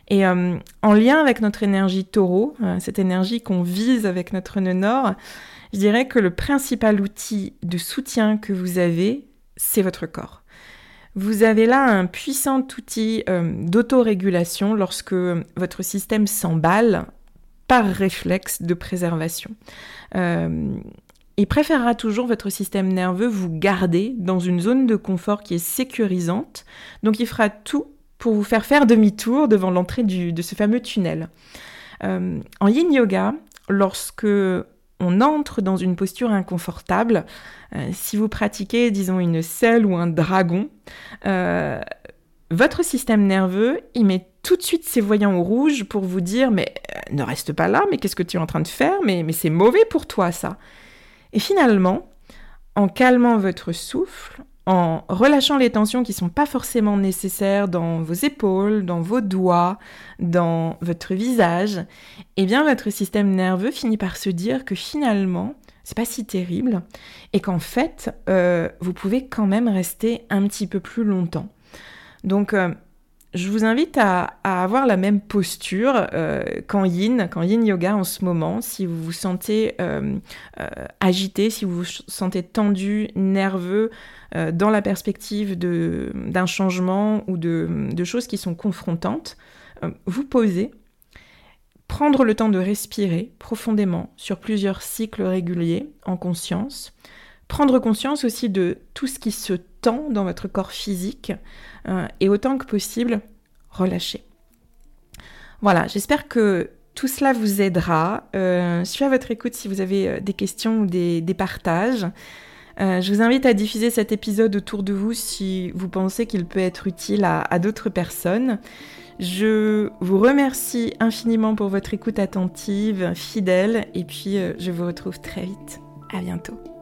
Et 0.07 0.25
en 0.25 0.93
lien 0.93 1.19
avec 1.19 1.41
notre 1.41 1.63
énergie 1.63 2.05
taureau, 2.05 2.55
cette 2.79 2.97
énergie 2.97 3.41
qu'on 3.41 3.61
vise 3.61 4.05
avec 4.05 4.31
notre 4.31 4.61
nœud 4.61 4.73
nord, 4.73 5.15
je 5.75 5.79
dirais 5.81 6.07
que 6.07 6.19
le 6.19 6.33
principal 6.33 7.01
outil 7.01 7.51
de 7.61 7.77
soutien 7.77 8.37
que 8.37 8.53
vous 8.53 8.77
avez, 8.77 9.27
c'est 9.57 9.81
votre 9.81 10.05
corps. 10.05 10.41
Vous 11.15 11.43
avez 11.43 11.65
là 11.65 11.83
un 11.83 12.05
puissant 12.05 12.65
outil 12.77 13.25
euh, 13.27 13.51
d'autorégulation 13.57 14.73
lorsque 14.73 15.13
votre 15.57 15.83
système 15.83 16.27
s'emballe 16.27 17.07
par 17.67 17.85
réflexe 17.85 18.61
de 18.61 18.73
préservation. 18.73 19.51
Euh, 20.15 20.77
il 21.35 21.45
préférera 21.45 21.93
toujours 21.93 22.27
votre 22.27 22.49
système 22.49 22.87
nerveux 22.87 23.27
vous 23.27 23.49
garder 23.49 24.15
dans 24.17 24.39
une 24.39 24.61
zone 24.61 24.87
de 24.87 24.95
confort 24.95 25.43
qui 25.43 25.55
est 25.55 25.59
sécurisante, 25.59 26.63
donc 27.03 27.19
il 27.19 27.27
fera 27.27 27.49
tout 27.49 27.87
pour 28.17 28.33
vous 28.33 28.45
faire 28.45 28.65
faire 28.65 28.85
demi-tour 28.85 29.49
devant 29.49 29.71
l'entrée 29.71 30.03
de 30.03 30.41
ce 30.41 30.55
fameux 30.55 30.79
tunnel. 30.79 31.27
Euh, 32.05 32.39
en 32.61 32.67
yin 32.69 32.93
yoga, 32.93 33.35
lorsque 33.67 34.25
on 34.99 35.21
entre 35.21 35.61
dans 35.61 35.77
une 35.77 35.95
posture 35.95 36.31
inconfortable, 36.31 37.25
euh, 37.75 37.89
si 37.91 38.17
vous 38.17 38.29
pratiquez, 38.29 38.91
disons, 38.91 39.19
une 39.19 39.41
selle 39.41 39.85
ou 39.85 39.95
un 39.95 40.07
dragon, 40.07 40.69
euh, 41.25 41.81
votre 42.51 42.83
système 42.83 43.25
nerveux, 43.25 43.81
il 43.93 44.05
met 44.05 44.27
tout 44.43 44.55
de 44.55 44.61
suite 44.61 44.85
ses 44.85 45.01
voyants 45.01 45.35
au 45.35 45.41
rouge 45.41 45.83
pour 45.85 46.03
vous 46.03 46.21
dire 46.21 46.51
mais 46.51 46.73
ne 47.11 47.23
reste 47.23 47.53
pas 47.53 47.67
là, 47.67 47.83
mais 47.89 47.97
qu'est-ce 47.97 48.15
que 48.15 48.23
tu 48.23 48.37
es 48.37 48.39
en 48.39 48.45
train 48.45 48.61
de 48.61 48.67
faire? 48.67 48.99
Mais, 49.03 49.23
mais 49.23 49.33
c'est 49.33 49.49
mauvais 49.49 49.85
pour 49.89 50.05
toi 50.05 50.31
ça. 50.31 50.57
Et 51.33 51.39
finalement, 51.39 52.09
en 52.75 52.87
calmant 52.87 53.37
votre 53.37 53.71
souffle, 53.71 54.43
en 54.65 55.03
relâchant 55.09 55.57
les 55.57 55.69
tensions 55.69 56.03
qui 56.03 56.11
ne 56.11 56.17
sont 56.17 56.29
pas 56.29 56.45
forcément 56.45 56.97
nécessaires 56.97 57.67
dans 57.67 58.01
vos 58.01 58.13
épaules, 58.13 58.85
dans 58.85 59.01
vos 59.01 59.21
doigts, 59.21 59.77
dans 60.19 60.77
votre 60.81 61.13
visage, 61.13 61.81
eh 62.37 62.45
bien 62.45 62.63
votre 62.63 62.89
système 62.89 63.29
nerveux 63.35 63.71
finit 63.71 63.97
par 63.97 64.17
se 64.17 64.29
dire 64.29 64.65
que 64.65 64.75
finalement, 64.75 65.55
c'est 65.83 65.95
pas 65.95 66.05
si 66.05 66.25
terrible 66.25 66.81
et 67.33 67.39
qu'en 67.39 67.59
fait, 67.59 68.13
euh, 68.27 68.69
vous 68.81 68.93
pouvez 68.93 69.27
quand 69.27 69.45
même 69.45 69.67
rester 69.67 70.25
un 70.29 70.47
petit 70.47 70.65
peu 70.65 70.79
plus 70.79 71.03
longtemps. 71.03 71.47
Donc, 72.23 72.53
euh, 72.53 72.73
je 73.35 73.49
vous 73.49 73.65
invite 73.65 73.97
à, 73.97 74.33
avoir 74.43 74.87
la 74.87 74.95
même 74.95 75.19
posture 75.19 76.07
euh, 76.13 76.43
qu'en 76.67 76.85
yin, 76.85 77.27
qu'en 77.29 77.43
yin 77.43 77.65
yoga 77.65 77.95
en 77.95 78.05
ce 78.05 78.23
moment. 78.23 78.61
Si 78.61 78.85
vous 78.85 79.03
vous 79.03 79.11
sentez 79.11 79.75
euh, 79.81 80.17
euh, 80.59 80.67
agité, 81.01 81.49
si 81.49 81.65
vous 81.65 81.83
vous 81.83 81.91
sentez 82.07 82.43
tendu, 82.43 83.09
nerveux, 83.15 83.91
dans 84.51 84.69
la 84.69 84.81
perspective 84.81 85.57
d'un 85.57 86.45
changement 86.45 87.23
ou 87.27 87.37
de, 87.37 87.87
de, 87.93 88.03
choses 88.03 88.27
qui 88.27 88.37
sont 88.37 88.53
confrontantes, 88.53 89.37
vous 90.07 90.25
posez, 90.25 90.71
prendre 91.87 92.25
le 92.25 92.35
temps 92.35 92.49
de 92.49 92.57
respirer 92.57 93.31
profondément 93.39 94.11
sur 94.17 94.39
plusieurs 94.39 94.81
cycles 94.81 95.23
réguliers 95.23 95.89
en 96.05 96.17
conscience, 96.17 96.93
prendre 97.47 97.79
conscience 97.79 98.25
aussi 98.25 98.49
de 98.49 98.79
tout 98.93 99.07
ce 99.07 99.19
qui 99.19 99.31
se 99.31 99.53
dans 99.91 100.23
votre 100.23 100.47
corps 100.47 100.71
physique 100.71 101.33
et 102.19 102.29
autant 102.29 102.57
que 102.57 102.65
possible 102.65 103.21
relâcher. 103.69 104.23
Voilà, 105.61 105.87
j'espère 105.87 106.27
que 106.27 106.69
tout 106.95 107.07
cela 107.07 107.33
vous 107.33 107.61
aidera. 107.61 108.23
Euh, 108.35 108.79
je 108.79 108.85
suis 108.89 109.03
à 109.03 109.09
votre 109.09 109.29
écoute 109.29 109.53
si 109.53 109.67
vous 109.67 109.81
avez 109.81 110.07
euh, 110.07 110.19
des 110.19 110.33
questions 110.33 110.79
ou 110.81 110.85
des, 110.85 111.21
partages. 111.37 112.07
Euh, 112.79 113.01
je 113.01 113.13
vous 113.13 113.21
invite 113.21 113.45
à 113.45 113.53
diffuser 113.53 113.89
cet 113.89 114.11
épisode 114.11 114.55
autour 114.55 114.83
de 114.83 114.93
vous 114.93 115.13
si 115.13 115.71
vous 115.71 115.89
pensez 115.89 116.25
qu'il 116.25 116.45
peut 116.45 116.59
être 116.59 116.87
utile 116.87 117.23
à, 117.25 117.41
à 117.41 117.59
d'autres 117.59 117.89
personnes. 117.89 118.59
Je 119.19 119.89
vous 120.01 120.19
remercie 120.19 120.93
infiniment 120.99 121.55
pour 121.55 121.69
votre 121.69 121.93
écoute 121.93 122.19
attentive, 122.19 123.13
fidèle, 123.13 123.85
et 123.93 124.03
puis 124.03 124.37
je 124.59 124.71
vous 124.71 124.85
retrouve 124.85 125.21
très 125.21 125.43
vite. 125.43 125.79
À 126.13 126.19
bientôt. 126.19 126.74